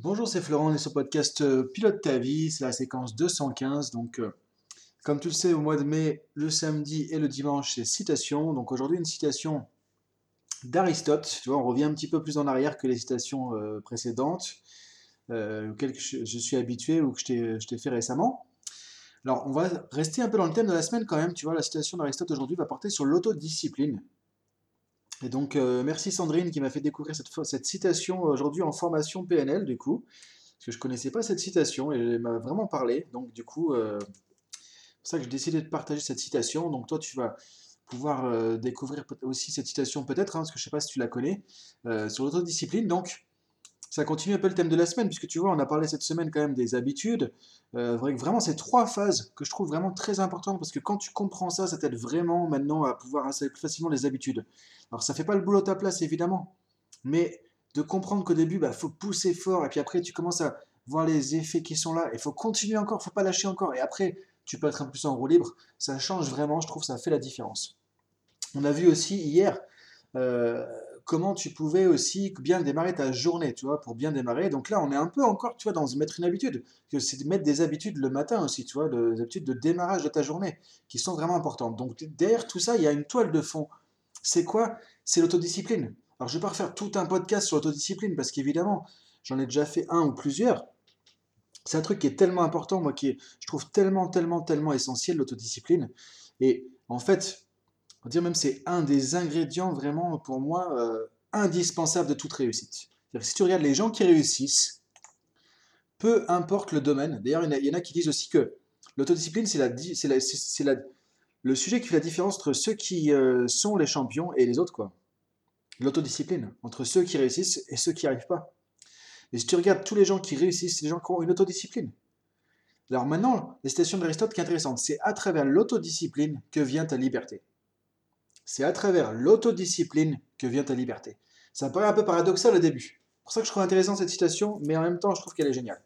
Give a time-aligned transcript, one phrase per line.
[0.00, 3.16] Bonjour, c'est Florent, on est sur le podcast euh, Pilote ta vie, c'est la séquence
[3.16, 3.90] 215.
[3.90, 4.30] Donc, euh,
[5.02, 8.52] comme tu le sais, au mois de mai, le samedi et le dimanche, c'est citation.
[8.52, 9.66] Donc aujourd'hui, une citation
[10.62, 11.40] d'Aristote.
[11.42, 14.54] Tu vois, on revient un petit peu plus en arrière que les citations euh, précédentes,
[15.30, 18.46] auxquelles je, je suis habitué ou que je t'ai fait récemment.
[19.24, 21.34] Alors, on va rester un peu dans le thème de la semaine quand même.
[21.34, 24.00] Tu vois, la citation d'Aristote aujourd'hui va porter sur l'autodiscipline.
[25.22, 29.24] Et donc, euh, merci Sandrine qui m'a fait découvrir cette, cette citation aujourd'hui en formation
[29.24, 32.66] PNL, du coup, parce que je ne connaissais pas cette citation et elle m'a vraiment
[32.66, 33.08] parlé.
[33.12, 36.70] Donc, du coup, euh, c'est pour ça que j'ai décidé de partager cette citation.
[36.70, 37.36] Donc, toi, tu vas
[37.86, 40.88] pouvoir euh, découvrir aussi cette citation peut-être, hein, parce que je ne sais pas si
[40.92, 41.42] tu la connais,
[42.08, 42.86] sur l'autodiscipline.
[42.86, 43.27] Donc,
[43.90, 45.88] ça continue un peu le thème de la semaine, puisque tu vois, on a parlé
[45.88, 47.32] cette semaine quand même des habitudes.
[47.74, 51.10] Euh, vraiment, c'est trois phases que je trouve vraiment très importantes, parce que quand tu
[51.10, 54.44] comprends ça, ça t'aide vraiment maintenant à pouvoir installer plus facilement les habitudes.
[54.92, 56.54] Alors, ça fait pas le boulot à ta place, évidemment,
[57.02, 57.40] mais
[57.74, 60.58] de comprendre qu'au début, il bah, faut pousser fort, et puis après, tu commences à
[60.86, 63.74] voir les effets qui sont là, il faut continuer encore, il faut pas lâcher encore,
[63.74, 65.54] et après, tu peux être un peu plus en roue libre.
[65.78, 67.76] Ça change vraiment, je trouve, ça fait la différence.
[68.54, 69.58] On a vu aussi hier...
[70.16, 70.66] Euh,
[71.08, 74.50] comment tu pouvais aussi bien démarrer ta journée, tu vois, pour bien démarrer.
[74.50, 76.62] Donc là, on est un peu encore, tu vois, dans mettre une habitude,
[76.98, 80.08] c'est de mettre des habitudes le matin aussi, tu vois, des habitudes de démarrage de
[80.10, 81.76] ta journée, qui sont vraiment importantes.
[81.76, 83.68] Donc derrière tout ça, il y a une toile de fond.
[84.22, 84.76] C'est quoi?
[85.06, 85.94] C'est l'autodiscipline.
[86.20, 88.84] Alors je vais pas refaire tout un podcast sur l'autodiscipline, parce qu'évidemment,
[89.22, 90.66] j'en ai déjà fait un ou plusieurs.
[91.64, 94.74] C'est un truc qui est tellement important, moi, qui est, je trouve tellement, tellement, tellement
[94.74, 95.88] essentiel, l'autodiscipline.
[96.40, 97.47] Et en fait,
[98.04, 102.88] on dire même c'est un des ingrédients vraiment pour moi euh, indispensables de toute réussite.
[103.20, 104.82] si tu regardes les gens qui réussissent,
[105.98, 108.54] peu importe le domaine, d'ailleurs il, y en a qui disent aussi que
[108.96, 110.76] l'autodiscipline c'est la, c'est la,
[111.42, 114.58] le sujet qui fait la différence entre ceux qui euh, sont les champions et les
[114.58, 114.92] autres quoi.
[115.80, 118.52] L'autodiscipline entre ceux qui réussissent et ceux qui n'y arrivent pas.
[119.32, 121.30] Et si tu regardes tous les gens qui réussissent, c'est les gens qui ont une
[121.30, 121.92] autodiscipline.
[122.90, 126.96] Alors maintenant, la citation d'Aristote qui est intéressante, c'est à travers l'autodiscipline que vient ta
[126.96, 127.42] liberté.
[128.50, 131.18] C'est à travers l'autodiscipline que vient ta liberté.
[131.52, 132.80] Ça paraît un peu paradoxal au début.
[132.80, 135.34] C'est pour ça que je trouve intéressant cette citation, mais en même temps, je trouve
[135.34, 135.82] qu'elle est géniale.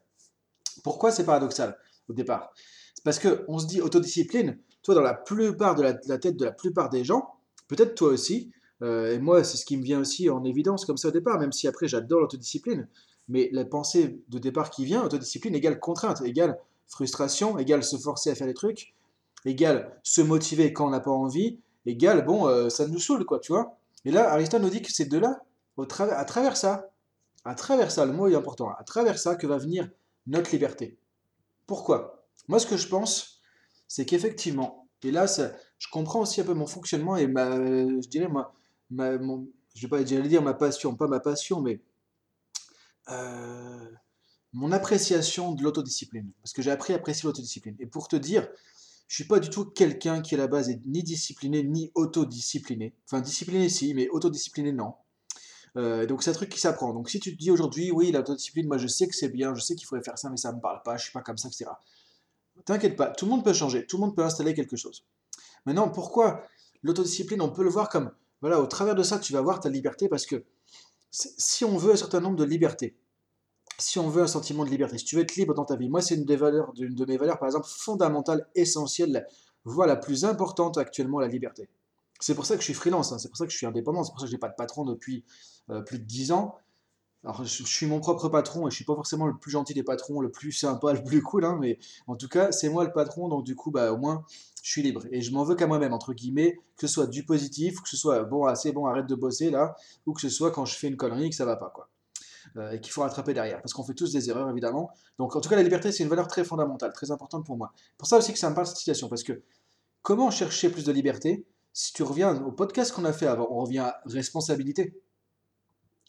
[0.84, 1.76] Pourquoi c'est paradoxal
[2.08, 2.54] au départ?
[2.94, 6.52] C'est parce qu'on se dit autodiscipline, toi, dans la plupart de la, tête de la
[6.52, 7.34] plupart des gens,
[7.66, 10.98] peut-être toi aussi, euh, et moi, c'est ce qui me vient aussi en évidence comme
[10.98, 12.86] ça au départ, même si après j'adore l'autodiscipline,
[13.26, 18.30] mais la pensée de départ qui vient, autodiscipline égale contrainte, égale frustration, égale se forcer
[18.30, 18.94] à faire des trucs,
[19.44, 23.38] égale se motiver quand on n'a pas envie, égale, bon, euh, ça nous saoule, quoi,
[23.38, 23.78] tu vois.
[24.04, 25.40] Et là, Aristote nous dit que c'est de là,
[25.76, 26.90] au travers, à travers ça,
[27.44, 29.88] à travers ça, le mot est important, à travers ça que va venir
[30.26, 30.96] notre liberté.
[31.66, 32.24] Pourquoi?
[32.48, 33.40] Moi, ce que je pense,
[33.88, 38.28] c'est qu'effectivement, et là, je comprends aussi un peu mon fonctionnement et ma, je dirais,
[38.28, 38.54] moi,
[38.90, 41.80] ma, mon, je vais pas dire ma passion, pas ma passion, mais
[43.10, 43.90] euh,
[44.52, 46.30] mon appréciation de l'autodiscipline.
[46.42, 47.76] Parce que j'ai appris à apprécier l'autodiscipline.
[47.80, 48.48] Et pour te dire,
[49.08, 52.94] je suis pas du tout quelqu'un qui à la base est ni discipliné ni autodiscipliné.
[53.06, 54.94] Enfin, discipliné si, mais autodiscipliné non.
[55.76, 56.92] Euh, donc c'est un truc qui s'apprend.
[56.92, 59.60] Donc si tu te dis aujourd'hui, oui, l'autodiscipline, moi je sais que c'est bien, je
[59.60, 61.48] sais qu'il faudrait faire ça, mais ça me parle pas, je suis pas comme ça,
[61.48, 61.70] etc.
[62.64, 65.04] T'inquiète pas, tout le monde peut changer, tout le monde peut installer quelque chose.
[65.64, 66.42] Maintenant, pourquoi
[66.82, 69.68] l'autodiscipline, on peut le voir comme, voilà, au travers de ça, tu vas voir ta
[69.68, 70.44] liberté, parce que
[71.10, 72.96] si on veut un certain nombre de libertés,
[73.82, 75.88] si on veut un sentiment de liberté, si tu veux être libre dans ta vie,
[75.88, 79.26] moi c'est une des valeurs, de mes valeurs par exemple fondamentales, essentielles,
[79.64, 81.68] voire la plus importante actuellement, la liberté.
[82.20, 83.18] C'est pour ça que je suis freelance, hein.
[83.18, 84.54] c'est pour ça que je suis indépendant, c'est pour ça que je n'ai pas de
[84.54, 85.24] patron depuis
[85.70, 86.54] euh, plus de 10 ans.
[87.24, 89.84] Alors je, suis mon propre patron et je suis pas forcément le plus gentil des
[89.84, 91.78] patrons, le plus sympa, le plus cool, hein, mais
[92.08, 94.24] en tout cas c'est moi le patron, donc du coup bah au moins
[94.62, 97.24] je suis libre et je m'en veux qu'à moi-même entre guillemets, que ce soit du
[97.24, 99.76] positif, que ce soit bon assez bon arrête de bosser là,
[100.06, 101.88] ou que ce soit quand je fais une connerie que ça va pas quoi.
[102.58, 104.90] Euh, et qu'il faut rattraper derrière, parce qu'on fait tous des erreurs évidemment.
[105.18, 107.72] Donc en tout cas la liberté c'est une valeur très fondamentale, très importante pour moi.
[107.96, 109.42] Pour ça aussi que ça me parle cette situation, parce que
[110.02, 113.60] comment chercher plus de liberté Si tu reviens au podcast qu'on a fait avant, on
[113.60, 115.00] revient à responsabilité.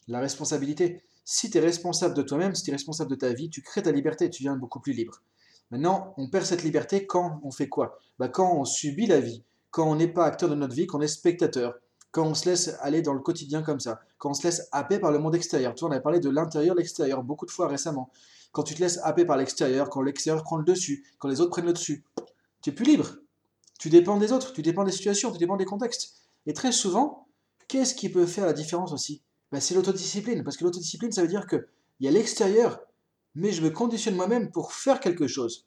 [0.06, 1.02] La responsabilité.
[1.24, 3.82] Si tu es responsable de toi-même, si tu es responsable de ta vie, tu crées
[3.82, 5.22] ta liberté, tu viens beaucoup plus libre.
[5.70, 7.98] Maintenant, on perd cette liberté quand on fait quoi?
[8.18, 11.00] Bah, Quand on subit la vie, quand on n'est pas acteur de notre vie, qu'on
[11.00, 11.74] est spectateur,
[12.14, 15.00] quand on se laisse aller dans le quotidien comme ça, quand on se laisse happer
[15.00, 15.74] par le monde extérieur.
[15.74, 18.08] Tu vois, on a parlé de l'intérieur, l'extérieur beaucoup de fois récemment.
[18.52, 21.50] Quand tu te laisses happer par l'extérieur, quand l'extérieur prend le dessus, quand les autres
[21.50, 22.04] prennent le dessus,
[22.62, 23.16] tu es plus libre.
[23.80, 26.14] Tu dépends des autres, tu dépends des situations, tu dépends des contextes.
[26.46, 27.26] Et très souvent,
[27.66, 29.20] qu'est-ce qui peut faire la différence aussi?
[29.50, 30.44] Ben, C'est l'autodiscipline.
[30.44, 31.66] Parce que l'autodiscipline, ça veut dire qu'il
[31.98, 32.78] y a l'extérieur,
[33.34, 35.66] mais je me conditionne moi-même pour faire quelque chose.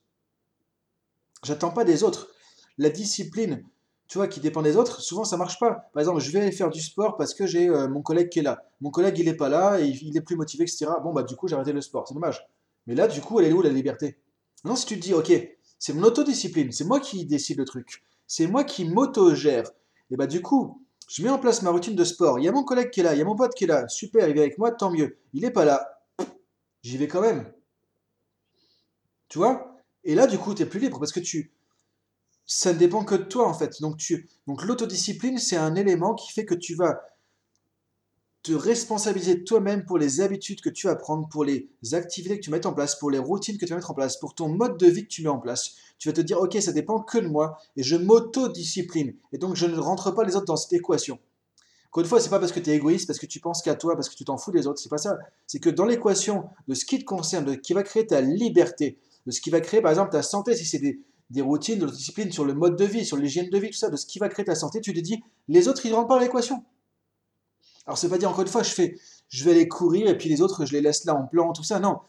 [1.44, 2.30] J'attends pas des autres.
[2.78, 3.66] La discipline,
[4.08, 5.90] tu vois, qui dépend des autres, souvent ça marche pas.
[5.94, 8.44] Par exemple, je vais faire du sport parce que j'ai euh, mon collègue qui est
[8.44, 8.64] là.
[8.80, 10.88] Mon collègue, il est pas là, et il est plus motivé, etc.
[11.04, 12.08] Bon, bah, du coup, j'ai arrêté le sport.
[12.08, 12.48] C'est dommage.
[12.86, 14.18] Mais là, du coup, elle est où la liberté?
[14.64, 15.32] Non, si tu te dis, ok,
[15.78, 19.70] c'est mon autodiscipline, c'est moi qui décide le truc, c'est moi qui m'auto-gère.
[20.10, 22.40] Et bah, du coup, je mets en place ma routine de sport.
[22.40, 23.68] Il y a mon collègue qui est là, il y a mon pote qui est
[23.68, 23.88] là.
[23.88, 25.18] Super, il est avec moi, tant mieux.
[25.34, 26.02] Il est pas là.
[26.82, 27.52] J'y vais quand même.
[29.28, 29.82] Tu vois?
[30.04, 31.52] Et là, du coup, tu es plus libre parce que tu,
[32.48, 33.82] ça ne dépend que de toi en fait.
[33.82, 37.02] Donc, tu, donc l'autodiscipline, c'est un élément qui fait que tu vas
[38.42, 42.50] te responsabiliser toi-même pour les habitudes que tu vas prendre, pour les activités que tu
[42.50, 44.78] mets en place, pour les routines que tu vas mettre en place, pour ton mode
[44.78, 45.76] de vie que tu mets en place.
[46.00, 49.14] Tu vas te dire, ok, ça dépend que de moi et je m'autodiscipline.
[49.34, 51.20] Et donc, je ne rentre pas les autres dans cette équation.
[51.90, 53.76] Encore une fois, c'est pas parce que tu es égoïste, parce que tu penses qu'à
[53.76, 55.18] toi, parce que tu t'en fous des autres, c'est pas ça.
[55.46, 58.22] C'est que dans l'équation de ce qui te concerne, de ce qui va créer ta
[58.22, 61.80] liberté, de ce qui va créer par exemple ta santé, si c'est des, des routines,
[61.80, 63.98] de la discipline sur le mode de vie, sur l'hygiène de vie, tout ça, de
[63.98, 66.18] ce qui va créer ta santé, tu te dis, les autres, ils ne rentrent pas
[66.18, 66.64] à l'équation.
[67.86, 68.98] Alors, c'est pas dire encore une fois, je fais,
[69.30, 71.64] je vais aller courir et puis les autres, je les laisse là en plan, tout
[71.64, 71.80] ça.
[71.80, 72.00] Non,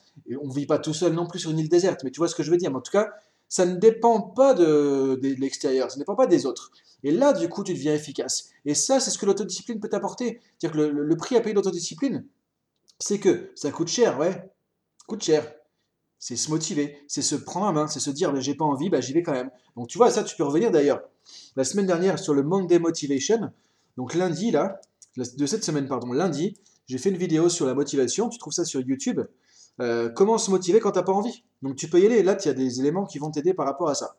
[0.42, 2.28] on ne vit pas tout seul non plus sur une île déserte, mais tu vois
[2.28, 2.70] ce que je veux dire.
[2.70, 3.10] Mais en tout cas,
[3.48, 6.72] ça ne dépend pas de, l'extérieur, ça ne dépend pas des autres.
[7.04, 8.50] Et là, du coup, tu deviens efficace.
[8.64, 10.40] Et ça, c'est ce que l'autodiscipline peut t'apporter.
[10.58, 12.26] C'est-à-dire que le, le prix à payer l'autodiscipline,
[12.98, 14.50] c'est que ça coûte cher, ouais,
[15.06, 15.48] coûte cher
[16.18, 19.00] c'est se motiver, c'est se prendre en main, c'est se dire, j'ai pas envie, bah,
[19.00, 19.50] j'y vais quand même.
[19.76, 21.00] Donc tu vois, ça, tu peux revenir d'ailleurs.
[21.56, 23.50] La semaine dernière, sur le Monday Motivation,
[23.96, 24.80] donc lundi, là,
[25.16, 26.56] de cette semaine, pardon, lundi,
[26.86, 29.20] j'ai fait une vidéo sur la motivation, tu trouves ça sur YouTube.
[29.80, 31.44] Euh, comment se motiver quand tu n'as pas envie?
[31.62, 33.66] Donc tu peux y aller, là, il y a des éléments qui vont t'aider par
[33.66, 34.16] rapport à ça.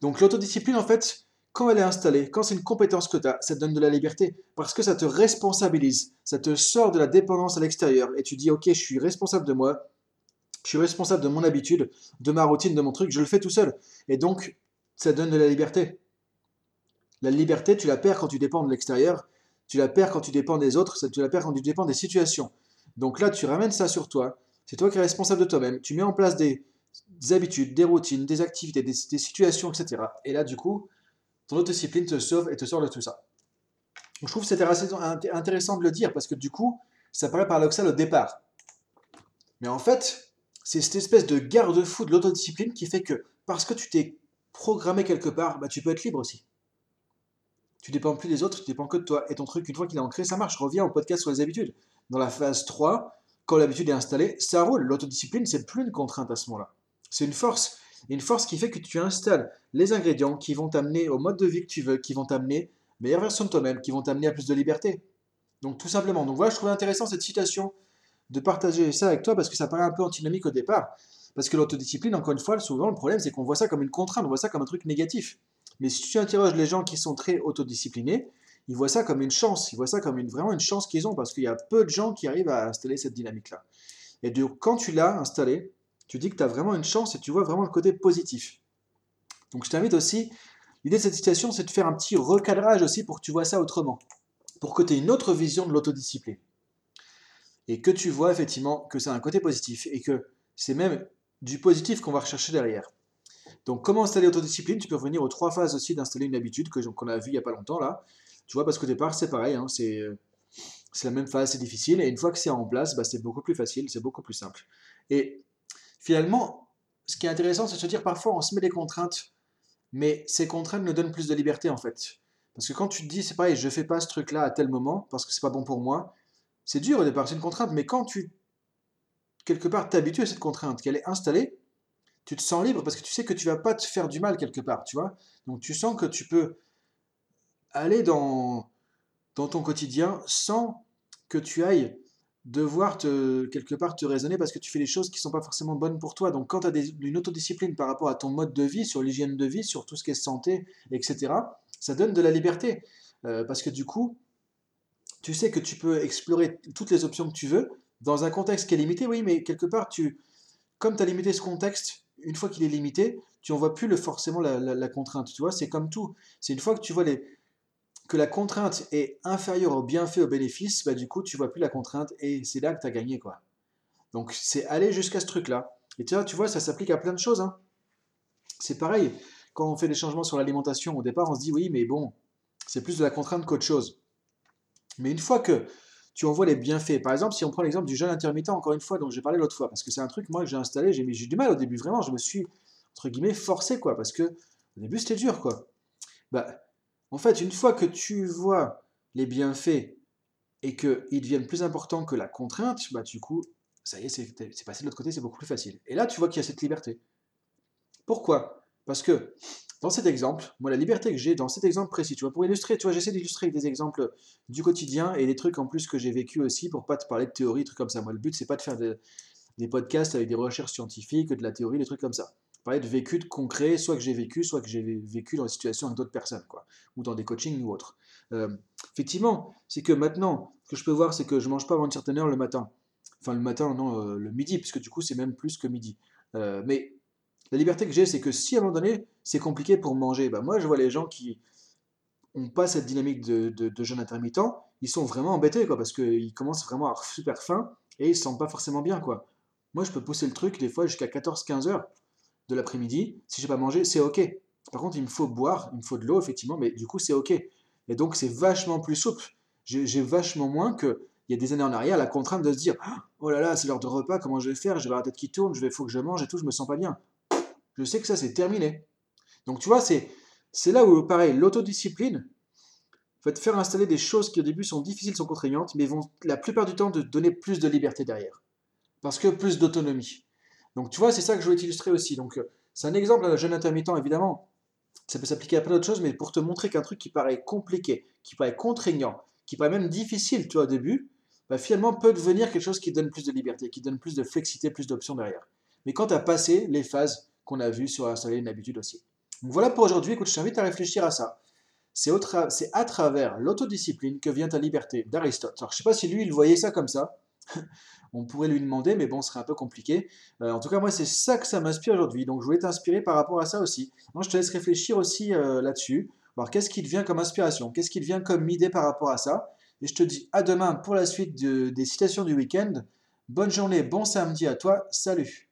[0.00, 3.38] Donc l'autodiscipline, en fait, quand elle est installée, quand c'est une compétence que tu as,
[3.40, 6.98] ça te donne de la liberté, parce que ça te responsabilise, ça te sort de
[6.98, 9.82] la dépendance à l'extérieur, et tu dis, ok, je suis responsable de moi,
[10.66, 13.38] je suis responsable de mon habitude, de ma routine, de mon truc, je le fais
[13.38, 13.78] tout seul.
[14.08, 14.56] Et donc,
[14.96, 16.00] ça donne de la liberté.
[17.22, 19.28] La liberté, tu la perds quand tu dépends de l'extérieur,
[19.68, 21.94] tu la perds quand tu dépends des autres, tu la perds quand tu dépends des
[21.94, 22.50] situations.
[22.96, 25.94] Donc là, tu ramènes ça sur toi, c'est toi qui es responsable de toi-même, tu
[25.94, 26.64] mets en place des,
[27.30, 30.02] habitudes, des routines, des activités, des, situations, etc.
[30.24, 30.88] Et là, du coup,
[31.46, 33.22] ton autodiscipline te sauve et te sort de tout ça.
[34.20, 34.88] je trouve que c'était assez
[35.32, 36.80] intéressant de le dire parce que du coup,
[37.12, 38.40] ça paraît paradoxal au départ.
[39.60, 40.25] Mais en fait,
[40.68, 44.18] c'est cette espèce de garde-fou de l'autodiscipline qui fait que parce que tu t'es
[44.52, 46.44] programmé quelque part, bah, tu peux être libre aussi.
[47.84, 49.24] Tu dépends plus des autres, tu dépends que de toi.
[49.30, 50.56] Et ton truc, une fois qu'il est ancré, ça marche.
[50.56, 51.72] Reviens au podcast sur les habitudes.
[52.10, 54.82] Dans la phase 3, quand l'habitude est installée, ça roule.
[54.82, 56.74] L'autodiscipline, c'est plus une contrainte à ce moment-là.
[57.10, 57.78] C'est une force.
[58.08, 61.46] Une force qui fait que tu installes les ingrédients qui vont t'amener au mode de
[61.46, 64.32] vie que tu veux, qui vont t'amener meilleure version de toi-même, qui vont t'amener à
[64.32, 65.00] plus de liberté.
[65.62, 66.26] Donc tout simplement.
[66.26, 67.72] Donc voilà, je trouvais intéressant cette citation
[68.30, 70.88] de partager ça avec toi parce que ça paraît un peu antinomique au départ.
[71.34, 73.90] Parce que l'autodiscipline, encore une fois, souvent le problème c'est qu'on voit ça comme une
[73.90, 75.38] contrainte, on voit ça comme un truc négatif.
[75.80, 78.28] Mais si tu interroges les gens qui sont très autodisciplinés,
[78.68, 81.06] ils voient ça comme une chance, ils voient ça comme une, vraiment une chance qu'ils
[81.06, 83.64] ont parce qu'il y a peu de gens qui arrivent à installer cette dynamique-là.
[84.22, 85.72] Et donc quand tu l'as installé,
[86.08, 88.60] tu dis que tu as vraiment une chance et tu vois vraiment le côté positif.
[89.52, 90.32] Donc je t'invite aussi,
[90.84, 93.44] l'idée de cette situation c'est de faire un petit recadrage aussi pour que tu vois
[93.44, 93.98] ça autrement,
[94.60, 96.38] pour que tu aies une autre vision de l'autodiscipline
[97.68, 101.06] et que tu vois effectivement que c'est un côté positif et que c'est même
[101.42, 102.90] du positif qu'on va rechercher derrière.
[103.64, 104.78] Donc comment installer l'autodiscipline?
[104.78, 107.32] Tu peux revenir aux trois phases aussi d'installer une habitude que qu'on a vu il
[107.32, 108.04] n'y a pas longtemps là.
[108.46, 110.00] Tu vois, parce qu'au départ c'est pareil, hein, c'est
[111.04, 113.42] la même phase, c'est difficile, et une fois que c'est en place, bah, c'est beaucoup
[113.42, 114.62] plus facile, c'est beaucoup plus simple.
[115.10, 115.44] Et
[116.00, 116.70] finalement,
[117.06, 119.34] ce qui est intéressant, c'est de se dire parfois on se met des contraintes,
[119.92, 122.18] mais ces contraintes nous donnent plus de liberté en fait.
[122.54, 124.68] Parce que quand tu te dis, c'est pareil, je fais pas ce truc-là à tel
[124.68, 126.14] moment parce que c'est pas bon pour moi,
[126.66, 128.30] c'est dur au départ, c'est une contrainte, mais quand tu,
[129.46, 131.56] quelque part, t'habitues à cette contrainte, qu'elle est installée,
[132.26, 134.20] tu te sens libre parce que tu sais que tu vas pas te faire du
[134.20, 135.16] mal quelque part, tu vois.
[135.46, 136.58] Donc tu sens que tu peux
[137.70, 138.68] aller dans,
[139.36, 140.84] dans ton quotidien sans
[141.28, 141.96] que tu ailles
[142.44, 145.30] devoir te, quelque part te raisonner parce que tu fais des choses qui ne sont
[145.30, 146.32] pas forcément bonnes pour toi.
[146.32, 149.36] Donc quand tu as une autodiscipline par rapport à ton mode de vie, sur l'hygiène
[149.36, 151.32] de vie, sur tout ce qui est santé, etc.,
[151.78, 152.82] ça donne de la liberté.
[153.24, 154.16] Euh, parce que du coup,
[155.26, 157.68] tu sais que tu peux explorer toutes les options que tu veux
[158.00, 160.20] dans un contexte qui est limité, oui, mais quelque part, tu,
[160.78, 163.88] comme tu as limité ce contexte, une fois qu'il est limité, tu n'en vois plus
[163.88, 165.26] le, forcément la, contrainte.
[165.26, 166.14] Tu vois, c'est comme tout.
[166.40, 167.24] C'est une fois que tu vois les,
[168.08, 171.60] que la contrainte est inférieure au bienfait, au bénéfice, bah, du coup, tu vois plus
[171.60, 173.18] la contrainte et c'est là que tu as gagné.
[173.18, 173.42] quoi.
[174.12, 175.76] Donc, c'est aller jusqu'à ce truc-là.
[175.98, 177.40] Et tu vois, tu vois ça s'applique à plein de choses.
[177.40, 177.58] Hein.
[178.60, 179.10] C'est pareil,
[179.54, 182.12] quand on fait des changements sur l'alimentation, au départ, on se dit oui, mais bon,
[182.68, 183.98] c'est plus de la contrainte qu'autre chose.
[184.98, 185.66] Mais une fois que
[186.14, 188.72] tu en vois les bienfaits, par exemple, si on prend l'exemple du jeûne intermittent, encore
[188.72, 190.56] une fois, dont j'ai parlé l'autre fois, parce que c'est un truc, moi, que j'ai
[190.56, 192.46] installé, j'ai eu du mal au début, vraiment, je me suis,
[192.96, 195.68] entre guillemets, forcé, quoi, parce que au début, c'était dur, quoi.
[196.32, 196.46] Bah,
[197.10, 198.82] En fait, une fois que tu vois
[199.14, 199.96] les bienfaits
[200.62, 203.42] et qu'ils deviennent plus importants que la contrainte, bah du coup,
[203.84, 205.80] ça y est, c'est passé de l'autre côté, c'est beaucoup plus facile.
[205.86, 207.00] Et là, tu vois qu'il y a cette liberté.
[208.04, 208.66] Pourquoi?
[208.84, 209.34] Parce que
[209.82, 212.44] dans cet exemple, moi, la liberté que j'ai dans cet exemple précis, tu vois, pour
[212.44, 214.12] illustrer, tu vois, j'essaie d'illustrer avec des exemples
[214.48, 217.26] du quotidien et des trucs en plus que j'ai vécu aussi pour pas te parler
[217.26, 218.00] de théorie, trucs comme ça.
[218.00, 218.76] Moi, le but, c'est pas de faire
[219.58, 222.34] des podcasts avec des recherches scientifiques, de la théorie, des trucs comme ça.
[222.64, 225.50] Parler de vécu, de concret, soit que j'ai vécu, soit que j'ai vécu dans des
[225.50, 226.66] situations avec d'autres personnes, quoi,
[226.96, 227.96] ou dans des coachings ou autres.
[228.32, 228.48] Euh,
[228.92, 231.84] effectivement, c'est que maintenant, ce que je peux voir, c'est que je mange pas avant
[231.84, 232.70] une certaine heure le matin.
[233.20, 235.96] Enfin, le matin, non, euh, le midi, puisque du coup, c'est même plus que midi.
[236.34, 236.95] Euh, mais
[237.52, 240.28] la liberté que j'ai, c'est que si à un moment donné, c'est compliqué pour manger,
[240.28, 241.38] bah moi, je vois les gens qui
[242.34, 244.40] n'ont pas cette dynamique de, de, jeûne intermittent,
[244.82, 248.16] ils sont vraiment embêtés, quoi, parce qu'ils commencent vraiment à avoir super faim et ils
[248.16, 249.26] se sentent pas forcément bien, quoi.
[249.74, 251.86] Moi, je peux pousser le truc des fois jusqu'à 14-15 heures
[252.48, 253.20] de l'après-midi.
[253.26, 254.20] Si j'ai pas mangé, c'est ok.
[254.72, 256.98] Par contre, il me faut boire, il me faut de l'eau, effectivement, mais du coup,
[256.98, 257.30] c'est ok.
[257.88, 259.22] Et donc, c'est vachement plus souple.
[259.64, 262.58] J'ai vachement moins que il y a des années en arrière la contrainte de se
[262.58, 262.76] dire
[263.18, 264.78] oh là là, c'est l'heure de repas, comment je vais faire?
[264.78, 266.52] J'ai la tête qui tourne, je vais, faut que je mange et tout, je me
[266.52, 266.98] sens pas bien.
[267.76, 268.86] Je sais que ça, c'est terminé.
[269.46, 270.08] Donc, tu vois, c'est
[270.72, 272.28] là où, pareil, l'autodiscipline,
[273.26, 276.00] va te faire installer des choses qui au début sont difficiles, sont contraignantes, mais vont
[276.22, 278.42] la plupart du temps te donner plus de liberté derrière.
[279.02, 280.24] Parce que plus d'autonomie.
[280.76, 282.14] Donc tu vois, c'est ça que je voulais t'illustrer aussi.
[282.14, 284.48] Donc euh, c'est un exemple d'un jeune intermittent, évidemment.
[285.08, 287.42] Ça peut s'appliquer à plein d'autres choses, mais pour te montrer qu'un truc qui paraît
[287.44, 291.10] compliqué, qui paraît contraignant, qui paraît même difficile, tu vois, au début,
[291.50, 294.22] bah, finalement peut devenir quelque chose qui donne plus de liberté, qui donne plus de
[294.22, 295.48] flexibilité, plus d'options derrière.
[295.84, 299.02] Mais quand tu as passé les phases qu'on a vues sur installer une habitude aussi.
[299.42, 301.40] Donc voilà pour aujourd'hui, écoute, je t'invite à réfléchir à ça.
[301.94, 302.10] C'est
[302.74, 305.54] à travers l'autodiscipline que vient ta liberté d'Aristote.
[305.60, 307.16] Alors je ne sais pas si lui, il voyait ça comme ça,
[308.12, 310.08] on pourrait lui demander, mais bon, ce serait un peu compliqué.
[310.42, 312.26] Euh, en tout cas, moi, c'est ça que ça m'inspire aujourd'hui.
[312.26, 313.92] Donc, je voulais t'inspirer par rapport à ça aussi.
[314.14, 316.10] Moi, je te laisse réfléchir aussi euh, là-dessus.
[316.36, 317.70] Alors, qu'est-ce qui te vient comme inspiration?
[317.70, 319.50] Qu'est-ce qui te vient comme idée par rapport à ça?
[319.80, 322.72] Et je te dis à demain pour la suite des citations du week-end.
[323.28, 324.86] Bonne journée, bon samedi à toi.
[324.90, 325.45] Salut